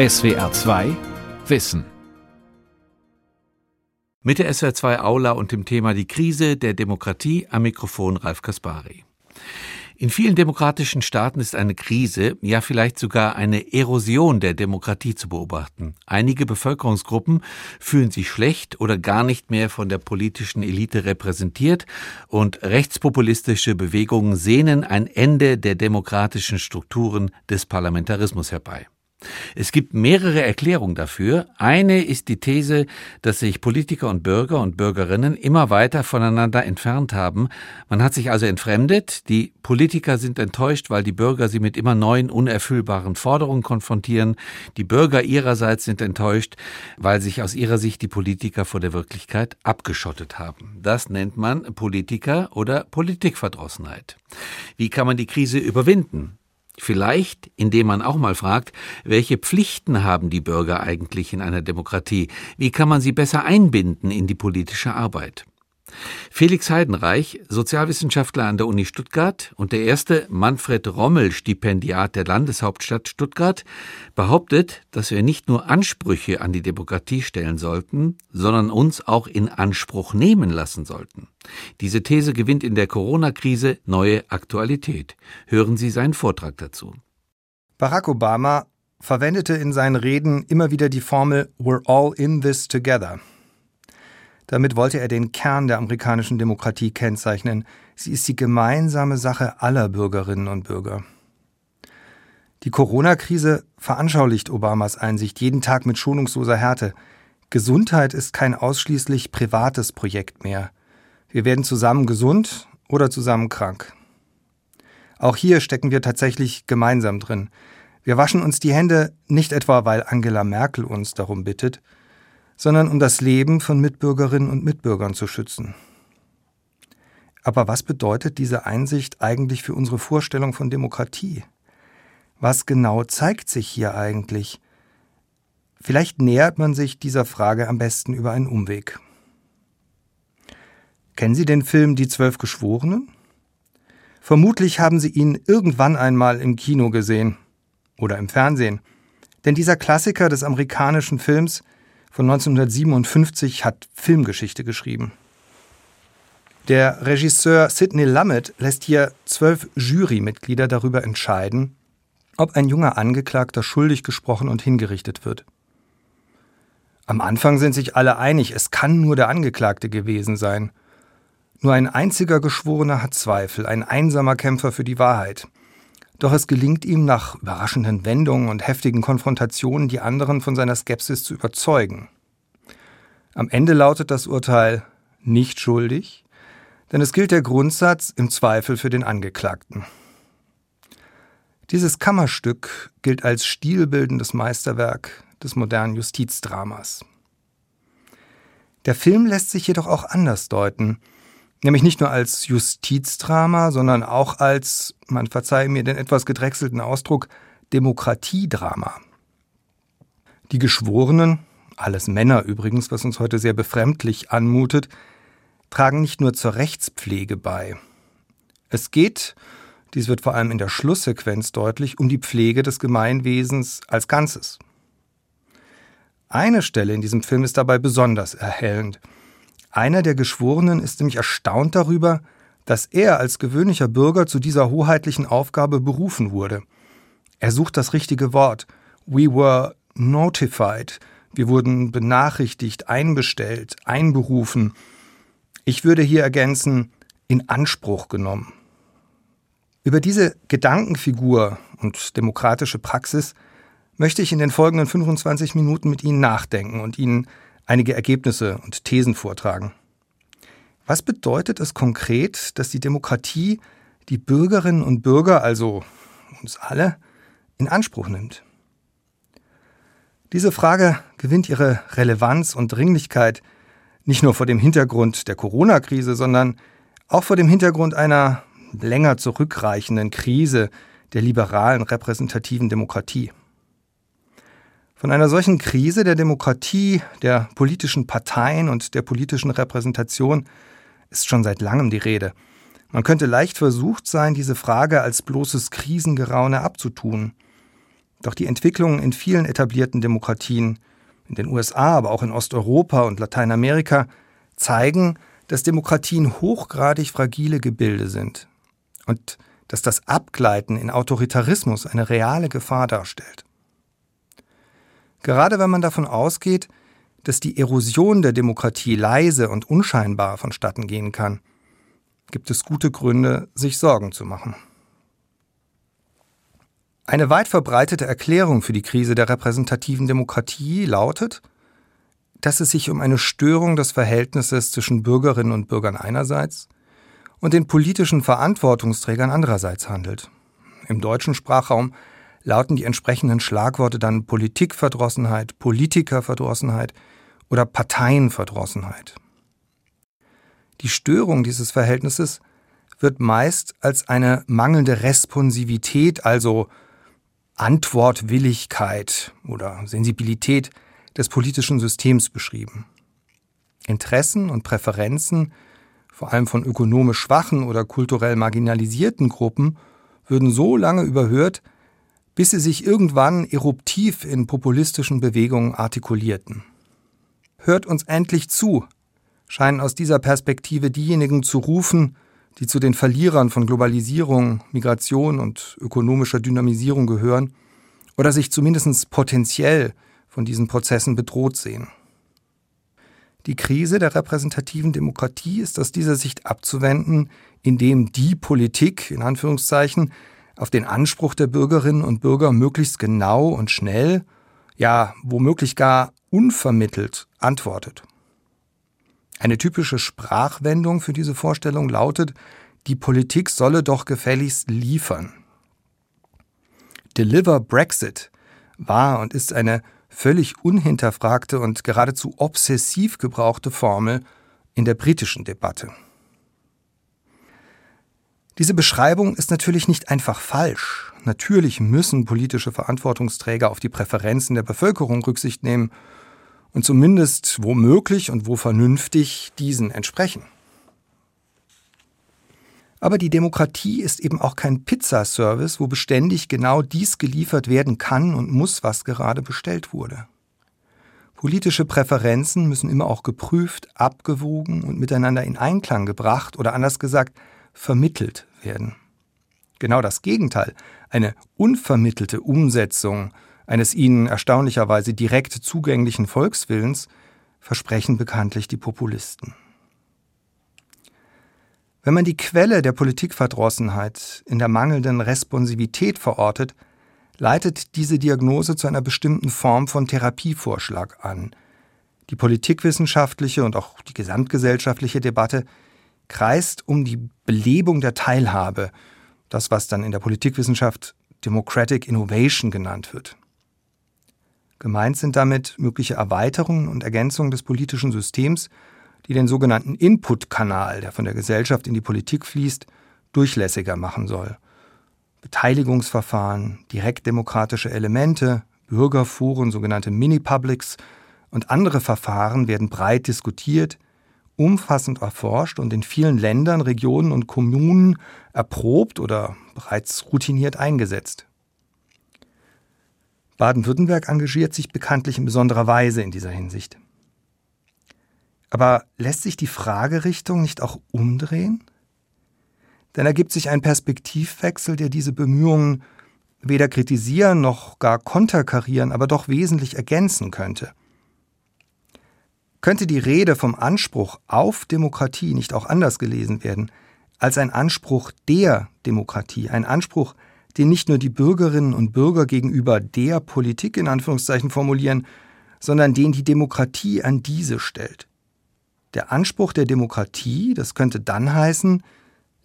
[0.00, 0.96] SWR 2
[1.46, 1.84] Wissen.
[4.22, 8.40] Mit der SWR 2 Aula und dem Thema Die Krise der Demokratie am Mikrofon Ralf
[8.40, 9.04] Kaspari.
[9.96, 15.28] In vielen demokratischen Staaten ist eine Krise, ja vielleicht sogar eine Erosion der Demokratie zu
[15.28, 15.96] beobachten.
[16.06, 17.42] Einige Bevölkerungsgruppen
[17.78, 21.84] fühlen sich schlecht oder gar nicht mehr von der politischen Elite repräsentiert
[22.26, 28.86] und rechtspopulistische Bewegungen sehnen ein Ende der demokratischen Strukturen des Parlamentarismus herbei.
[29.54, 31.46] Es gibt mehrere Erklärungen dafür.
[31.58, 32.86] Eine ist die These,
[33.22, 37.48] dass sich Politiker und Bürger und Bürgerinnen immer weiter voneinander entfernt haben.
[37.88, 39.28] Man hat sich also entfremdet.
[39.28, 44.36] Die Politiker sind enttäuscht, weil die Bürger sie mit immer neuen, unerfüllbaren Forderungen konfrontieren.
[44.76, 46.56] Die Bürger ihrerseits sind enttäuscht,
[46.96, 50.78] weil sich aus ihrer Sicht die Politiker vor der Wirklichkeit abgeschottet haben.
[50.80, 54.16] Das nennt man Politiker oder Politikverdrossenheit.
[54.76, 56.39] Wie kann man die Krise überwinden?
[56.78, 58.72] Vielleicht, indem man auch mal fragt,
[59.04, 62.28] welche Pflichten haben die Bürger eigentlich in einer Demokratie?
[62.56, 65.44] Wie kann man sie besser einbinden in die politische Arbeit?
[66.30, 73.08] Felix Heidenreich, Sozialwissenschaftler an der Uni Stuttgart und der erste Manfred Rommel Stipendiat der Landeshauptstadt
[73.08, 73.64] Stuttgart,
[74.14, 79.48] behauptet, dass wir nicht nur Ansprüche an die Demokratie stellen sollten, sondern uns auch in
[79.48, 81.28] Anspruch nehmen lassen sollten.
[81.80, 85.16] Diese These gewinnt in der Corona-Krise neue Aktualität.
[85.46, 86.94] Hören Sie seinen Vortrag dazu.
[87.78, 88.66] Barack Obama
[89.00, 93.20] verwendete in seinen Reden immer wieder die Formel We're all in this together.
[94.50, 97.64] Damit wollte er den Kern der amerikanischen Demokratie kennzeichnen.
[97.94, 101.04] Sie ist die gemeinsame Sache aller Bürgerinnen und Bürger.
[102.64, 106.94] Die Corona-Krise veranschaulicht Obamas Einsicht jeden Tag mit schonungsloser Härte.
[107.50, 110.72] Gesundheit ist kein ausschließlich privates Projekt mehr.
[111.28, 113.92] Wir werden zusammen gesund oder zusammen krank.
[115.20, 117.50] Auch hier stecken wir tatsächlich gemeinsam drin.
[118.02, 121.80] Wir waschen uns die Hände nicht etwa, weil Angela Merkel uns darum bittet,
[122.60, 125.74] sondern um das Leben von Mitbürgerinnen und Mitbürgern zu schützen.
[127.42, 131.42] Aber was bedeutet diese Einsicht eigentlich für unsere Vorstellung von Demokratie?
[132.38, 134.60] Was genau zeigt sich hier eigentlich?
[135.80, 139.00] Vielleicht nähert man sich dieser Frage am besten über einen Umweg.
[141.16, 143.08] Kennen Sie den Film Die Zwölf Geschworenen?
[144.20, 147.38] Vermutlich haben Sie ihn irgendwann einmal im Kino gesehen
[147.96, 148.82] oder im Fernsehen.
[149.46, 151.62] Denn dieser Klassiker des amerikanischen Films
[152.10, 155.12] von 1957 hat Filmgeschichte geschrieben.
[156.68, 161.74] Der Regisseur Sidney Lumet lässt hier zwölf Jurymitglieder darüber entscheiden,
[162.36, 165.44] ob ein junger Angeklagter schuldig gesprochen und hingerichtet wird.
[167.06, 170.70] Am Anfang sind sich alle einig, es kann nur der Angeklagte gewesen sein.
[171.60, 175.48] Nur ein einziger Geschworener hat Zweifel, ein einsamer Kämpfer für die Wahrheit.
[176.20, 181.24] Doch es gelingt ihm nach überraschenden Wendungen und heftigen Konfrontationen, die anderen von seiner Skepsis
[181.24, 182.10] zu überzeugen.
[183.34, 184.84] Am Ende lautet das Urteil
[185.22, 186.24] nicht schuldig,
[186.92, 189.86] denn es gilt der Grundsatz im Zweifel für den Angeklagten.
[191.70, 197.02] Dieses Kammerstück gilt als stilbildendes Meisterwerk des modernen Justizdramas.
[198.84, 200.98] Der Film lässt sich jedoch auch anders deuten
[201.62, 207.28] Nämlich nicht nur als Justizdrama, sondern auch als, man verzeihe mir den etwas gedrechselten Ausdruck,
[207.72, 208.98] Demokratiedrama.
[210.52, 211.40] Die Geschworenen,
[211.76, 214.88] alles Männer übrigens, was uns heute sehr befremdlich anmutet,
[215.68, 217.76] tragen nicht nur zur Rechtspflege bei.
[218.70, 219.34] Es geht,
[219.92, 224.58] dies wird vor allem in der Schlusssequenz deutlich, um die Pflege des Gemeinwesens als Ganzes.
[226.28, 228.98] Eine Stelle in diesem Film ist dabei besonders erhellend–
[229.70, 232.20] einer der Geschworenen ist nämlich erstaunt darüber,
[232.64, 236.62] dass er als gewöhnlicher Bürger zu dieser hoheitlichen Aufgabe berufen wurde.
[237.38, 238.66] Er sucht das richtige Wort.
[239.06, 241.00] We were notified.
[241.32, 244.74] Wir wurden benachrichtigt, einbestellt, einberufen.
[245.64, 246.92] Ich würde hier ergänzen,
[247.28, 248.52] in Anspruch genommen.
[249.84, 253.34] Über diese Gedankenfigur und demokratische Praxis
[253.96, 257.26] möchte ich in den folgenden 25 Minuten mit Ihnen nachdenken und Ihnen
[257.70, 259.72] einige Ergebnisse und Thesen vortragen.
[260.86, 263.60] Was bedeutet es konkret, dass die Demokratie
[264.08, 265.84] die Bürgerinnen und Bürger, also
[266.42, 266.96] uns alle,
[267.58, 268.42] in Anspruch nimmt?
[270.32, 273.40] Diese Frage gewinnt ihre Relevanz und Dringlichkeit
[274.04, 276.56] nicht nur vor dem Hintergrund der Corona-Krise, sondern
[277.06, 280.70] auch vor dem Hintergrund einer länger zurückreichenden Krise
[281.12, 283.30] der liberalen repräsentativen Demokratie.
[285.00, 290.44] Von einer solchen Krise der Demokratie, der politischen Parteien und der politischen Repräsentation
[291.08, 292.34] ist schon seit langem die Rede.
[292.90, 297.32] Man könnte leicht versucht sein, diese Frage als bloßes Krisengeraune abzutun.
[298.20, 300.78] Doch die Entwicklungen in vielen etablierten Demokratien,
[301.30, 304.06] in den USA, aber auch in Osteuropa und Lateinamerika,
[304.56, 308.48] zeigen, dass Demokratien hochgradig fragile Gebilde sind
[309.06, 313.46] und dass das Abgleiten in Autoritarismus eine reale Gefahr darstellt.
[315.22, 316.68] Gerade wenn man davon ausgeht,
[317.24, 321.40] dass die Erosion der Demokratie leise und unscheinbar vonstatten gehen kann,
[322.30, 324.54] gibt es gute Gründe, sich Sorgen zu machen.
[327.06, 331.42] Eine weit verbreitete Erklärung für die Krise der repräsentativen Demokratie lautet,
[332.40, 336.68] dass es sich um eine Störung des Verhältnisses zwischen Bürgerinnen und Bürgern einerseits
[337.40, 340.30] und den politischen Verantwortungsträgern andererseits handelt.
[340.86, 341.94] Im deutschen Sprachraum
[342.42, 346.94] lauten die entsprechenden Schlagworte dann Politikverdrossenheit, Politikerverdrossenheit
[347.48, 349.14] oder Parteienverdrossenheit.
[350.80, 352.40] Die Störung dieses Verhältnisses
[352.98, 356.68] wird meist als eine mangelnde Responsivität, also
[357.56, 360.70] Antwortwilligkeit oder Sensibilität
[361.16, 362.86] des politischen Systems beschrieben.
[363.86, 365.52] Interessen und Präferenzen,
[366.12, 369.76] vor allem von ökonomisch schwachen oder kulturell marginalisierten Gruppen,
[370.26, 371.62] würden so lange überhört,
[372.40, 376.62] bis sie sich irgendwann eruptiv in populistischen Bewegungen artikulierten.
[377.58, 378.86] Hört uns endlich zu,
[379.46, 382.16] scheinen aus dieser Perspektive diejenigen zu rufen,
[382.58, 387.52] die zu den Verlierern von Globalisierung, Migration und ökonomischer Dynamisierung gehören
[388.16, 389.92] oder sich zumindest potenziell
[390.26, 391.88] von diesen Prozessen bedroht sehen.
[393.44, 397.28] Die Krise der repräsentativen Demokratie ist aus dieser Sicht abzuwenden,
[397.60, 400.10] indem die Politik, in Anführungszeichen,
[400.60, 404.26] auf den Anspruch der Bürgerinnen und Bürger möglichst genau und schnell,
[404.76, 408.02] ja womöglich gar unvermittelt antwortet.
[409.38, 412.34] Eine typische Sprachwendung für diese Vorstellung lautet,
[412.86, 415.32] die Politik solle doch gefälligst liefern.
[417.16, 418.30] Deliver Brexit
[418.76, 419.80] war und ist eine
[420.10, 424.20] völlig unhinterfragte und geradezu obsessiv gebrauchte Formel
[424.74, 425.90] in der britischen Debatte.
[428.60, 431.14] Diese Beschreibung ist natürlich nicht einfach falsch.
[431.24, 435.90] Natürlich müssen politische Verantwortungsträger auf die Präferenzen der Bevölkerung Rücksicht nehmen
[436.72, 440.42] und zumindest womöglich und wo vernünftig diesen entsprechen.
[443.00, 448.34] Aber die Demokratie ist eben auch kein Pizzaservice, wo beständig genau dies geliefert werden kann
[448.34, 450.26] und muss, was gerade bestellt wurde.
[451.34, 457.38] Politische Präferenzen müssen immer auch geprüft, abgewogen und miteinander in Einklang gebracht oder anders gesagt
[457.72, 458.96] vermittelt werden.
[459.78, 460.74] Genau das Gegenteil,
[461.08, 463.32] eine unvermittelte Umsetzung
[463.66, 467.08] eines ihnen erstaunlicherweise direkt zugänglichen Volkswillens,
[467.60, 469.54] versprechen bekanntlich die Populisten.
[472.02, 476.74] Wenn man die Quelle der Politikverdrossenheit in der mangelnden Responsivität verortet,
[477.38, 481.54] leitet diese Diagnose zu einer bestimmten Form von Therapievorschlag an.
[482.30, 485.64] Die politikwissenschaftliche und auch die gesamtgesellschaftliche Debatte
[486.30, 488.90] kreist um die Belebung der Teilhabe,
[489.50, 493.36] das was dann in der Politikwissenschaft Democratic Innovation genannt wird.
[494.78, 498.70] Gemeint sind damit mögliche Erweiterungen und Ergänzungen des politischen Systems,
[499.26, 502.86] die den sogenannten Input-Kanal, der von der Gesellschaft in die Politik fließt,
[503.32, 504.56] durchlässiger machen soll.
[505.42, 510.96] Beteiligungsverfahren, direktdemokratische Elemente, Bürgerforen, sogenannte Mini-Publics
[511.50, 513.98] und andere Verfahren werden breit diskutiert,
[514.60, 518.18] umfassend erforscht und in vielen Ländern, Regionen und Kommunen
[518.52, 521.46] erprobt oder bereits routiniert eingesetzt.
[523.56, 526.98] Baden-Württemberg engagiert sich bekanntlich in besonderer Weise in dieser Hinsicht.
[528.68, 531.82] Aber lässt sich die Fragerichtung nicht auch umdrehen?
[533.16, 536.02] Denn ergibt sich ein Perspektivwechsel, der diese Bemühungen
[536.60, 540.92] weder kritisieren noch gar konterkarieren, aber doch wesentlich ergänzen könnte.
[542.80, 546.90] Könnte die Rede vom Anspruch auf Demokratie nicht auch anders gelesen werden,
[547.38, 550.34] als ein Anspruch der Demokratie, ein Anspruch,
[550.78, 555.26] den nicht nur die Bürgerinnen und Bürger gegenüber der Politik in Anführungszeichen formulieren,
[555.80, 558.28] sondern den die Demokratie an diese stellt.
[559.14, 562.02] Der Anspruch der Demokratie, das könnte dann heißen,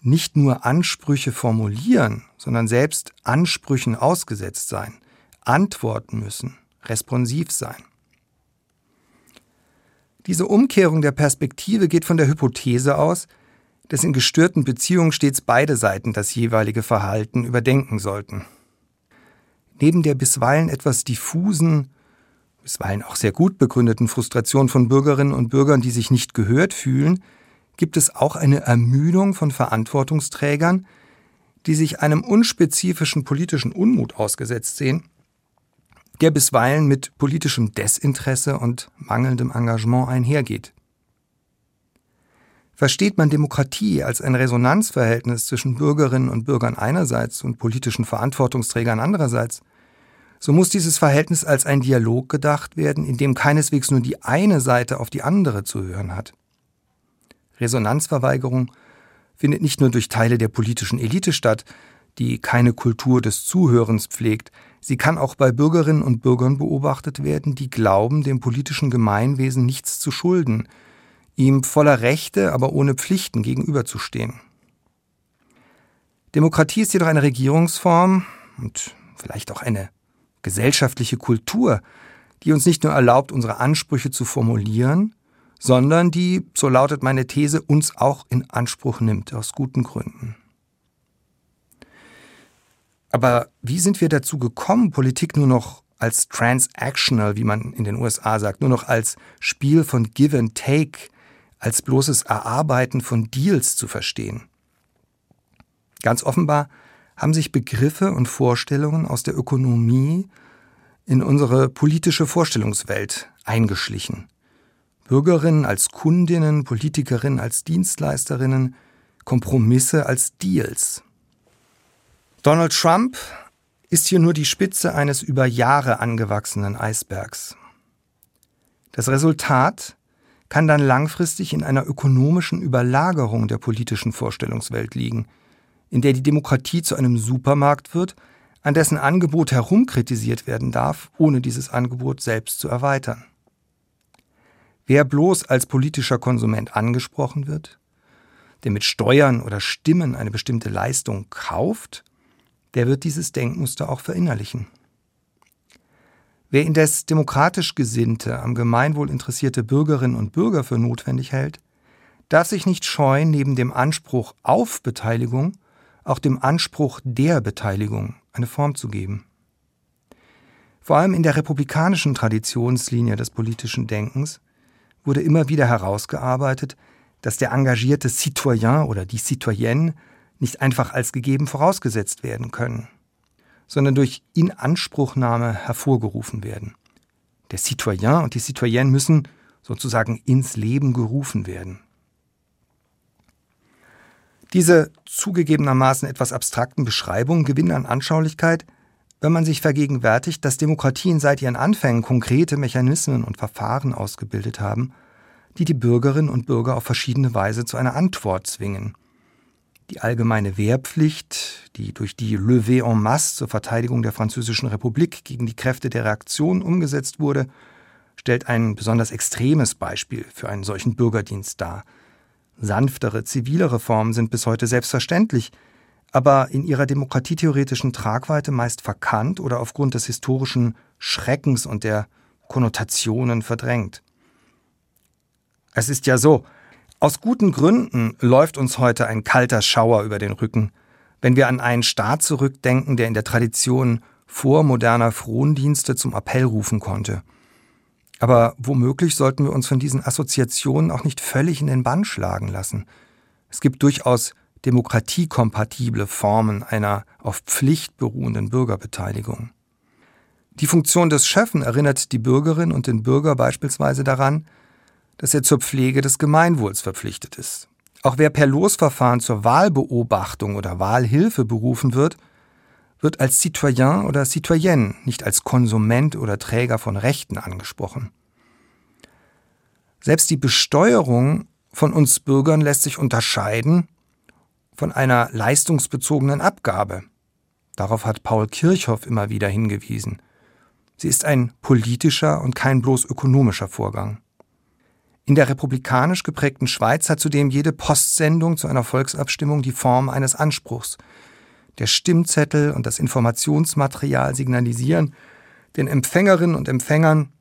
[0.02, 4.94] nicht nur Ansprüche formulieren, sondern selbst Ansprüchen ausgesetzt sein,
[5.42, 7.84] antworten müssen, responsiv sein.
[10.28, 13.28] Diese Umkehrung der Perspektive geht von der Hypothese aus,
[13.90, 18.46] dass in gestörten Beziehungen stets beide Seiten das jeweilige Verhalten überdenken sollten.
[19.80, 21.90] Neben der bisweilen etwas diffusen,
[22.64, 27.22] bisweilen auch sehr gut begründeten Frustration von Bürgerinnen und Bürgern, die sich nicht gehört fühlen,
[27.78, 30.88] gibt es auch eine Ermüdung von Verantwortungsträgern,
[31.68, 35.04] die sich einem unspezifischen politischen Unmut ausgesetzt sehen
[36.22, 40.74] der bisweilen mit politischem Desinteresse und mangelndem Engagement einhergeht.
[42.74, 49.62] Versteht man Demokratie als ein Resonanzverhältnis zwischen Bürgerinnen und Bürgern einerseits und politischen Verantwortungsträgern andererseits,
[50.40, 54.60] so muss dieses Verhältnis als ein Dialog gedacht werden, in dem keineswegs nur die eine
[54.60, 56.34] Seite auf die andere zu hören hat.
[57.60, 58.72] Resonanzverweigerung
[59.36, 61.66] findet nicht nur durch Teile der politischen Elite statt,
[62.18, 67.56] die keine Kultur des Zuhörens pflegt, sie kann auch bei Bürgerinnen und Bürgern beobachtet werden,
[67.56, 70.68] die glauben, dem politischen Gemeinwesen nichts zu schulden,
[71.36, 74.40] ihm voller Rechte, aber ohne Pflichten gegenüberzustehen.
[76.34, 78.26] Demokratie ist jedoch eine Regierungsform
[78.58, 79.90] und vielleicht auch eine
[80.42, 81.82] gesellschaftliche Kultur,
[82.44, 85.16] die uns nicht nur erlaubt, unsere Ansprüche zu formulieren,
[85.60, 90.36] sondern die, so lautet meine These, uns auch in Anspruch nimmt, aus guten Gründen.
[93.16, 97.96] Aber wie sind wir dazu gekommen, Politik nur noch als transactional, wie man in den
[97.96, 101.00] USA sagt, nur noch als Spiel von Give and Take,
[101.58, 104.50] als bloßes Erarbeiten von Deals zu verstehen?
[106.02, 106.68] Ganz offenbar
[107.16, 110.28] haben sich Begriffe und Vorstellungen aus der Ökonomie
[111.06, 114.28] in unsere politische Vorstellungswelt eingeschlichen.
[115.08, 118.76] Bürgerinnen als Kundinnen, Politikerinnen als Dienstleisterinnen,
[119.24, 121.05] Kompromisse als Deals.
[122.46, 123.18] Donald Trump
[123.90, 127.58] ist hier nur die Spitze eines über Jahre angewachsenen Eisbergs.
[128.92, 129.98] Das Resultat
[130.48, 135.26] kann dann langfristig in einer ökonomischen Überlagerung der politischen Vorstellungswelt liegen,
[135.90, 138.16] in der die Demokratie zu einem Supermarkt wird,
[138.62, 143.26] an dessen Angebot herumkritisiert werden darf, ohne dieses Angebot selbst zu erweitern.
[144.86, 147.80] Wer bloß als politischer Konsument angesprochen wird,
[148.64, 152.04] der mit Steuern oder Stimmen eine bestimmte Leistung kauft,
[152.76, 154.68] der wird dieses Denkmuster auch verinnerlichen.
[156.50, 161.60] Wer indes demokratisch gesinnte, am Gemeinwohl interessierte Bürgerinnen und Bürger für notwendig hält,
[162.30, 165.54] darf sich nicht scheuen, neben dem Anspruch auf Beteiligung
[166.04, 169.26] auch dem Anspruch der Beteiligung eine Form zu geben.
[170.80, 174.40] Vor allem in der republikanischen Traditionslinie des politischen Denkens
[175.04, 176.78] wurde immer wieder herausgearbeitet,
[177.22, 179.96] dass der engagierte Citoyen oder die Citoyenne
[180.46, 182.88] nicht einfach als gegeben vorausgesetzt werden können,
[183.66, 186.76] sondern durch Inanspruchnahme hervorgerufen werden.
[187.50, 189.28] Der Citoyen und die Citoyenne müssen
[189.64, 191.80] sozusagen ins Leben gerufen werden.
[194.54, 198.68] Diese zugegebenermaßen etwas abstrakten Beschreibungen gewinnen an Anschaulichkeit,
[199.22, 204.94] wenn man sich vergegenwärtigt, dass Demokratien seit ihren Anfängen konkrete Mechanismen und Verfahren ausgebildet haben,
[205.58, 208.94] die die Bürgerinnen und Bürger auf verschiedene Weise zu einer Antwort zwingen.
[209.92, 215.46] Die allgemeine Wehrpflicht, die durch die Levée en masse zur Verteidigung der Französischen Republik gegen
[215.46, 217.48] die Kräfte der Reaktion umgesetzt wurde,
[218.16, 221.84] stellt ein besonders extremes Beispiel für einen solchen Bürgerdienst dar–
[222.58, 225.52] Sanftere, zivilere Formen sind bis heute selbstverständlich,
[226.12, 232.08] aber in ihrer demokratietheoretischen Tragweite meist verkannt oder aufgrund des historischen Schreckens und der
[232.48, 234.02] Konnotationen verdrängt.
[235.74, 236.46] Es ist ja so,
[237.06, 240.72] aus guten Gründen läuft uns heute ein kalter Schauer über den Rücken,
[241.22, 246.80] wenn wir an einen Staat zurückdenken, der in der Tradition vormoderner Frondienste zum Appell rufen
[246.80, 247.24] konnte–
[248.20, 252.48] aber womöglich sollten wir uns von diesen Assoziationen auch nicht völlig in den Bann schlagen
[252.48, 252.86] lassen.
[253.50, 254.34] Es gibt durchaus
[254.66, 259.52] demokratiekompatible Formen einer auf Pflicht beruhenden Bürgerbeteiligung.
[260.52, 264.48] Die Funktion des Schöffen erinnert die Bürgerin und den Bürger beispielsweise daran,
[265.18, 267.70] dass er zur Pflege des Gemeinwohls verpflichtet ist.
[268.04, 272.18] Auch wer per Losverfahren zur Wahlbeobachtung oder Wahlhilfe berufen wird,
[273.00, 278.12] wird als Citoyen oder Citoyenne, nicht als Konsument oder Träger von Rechten angesprochen.
[280.02, 283.88] Selbst die Besteuerung von uns Bürgern lässt sich unterscheiden
[284.76, 287.04] von einer leistungsbezogenen Abgabe.
[287.76, 290.22] Darauf hat Paul Kirchhoff immer wieder hingewiesen.
[290.98, 294.20] Sie ist ein politischer und kein bloß ökonomischer Vorgang.
[295.26, 300.36] In der republikanisch geprägten Schweiz hat zudem jede Postsendung zu einer Volksabstimmung die Form eines
[300.36, 300.98] Anspruchs,
[301.80, 305.14] der Stimmzettel und das Informationsmaterial signalisieren
[305.76, 307.34] den Empfängerinnen und Empfängern,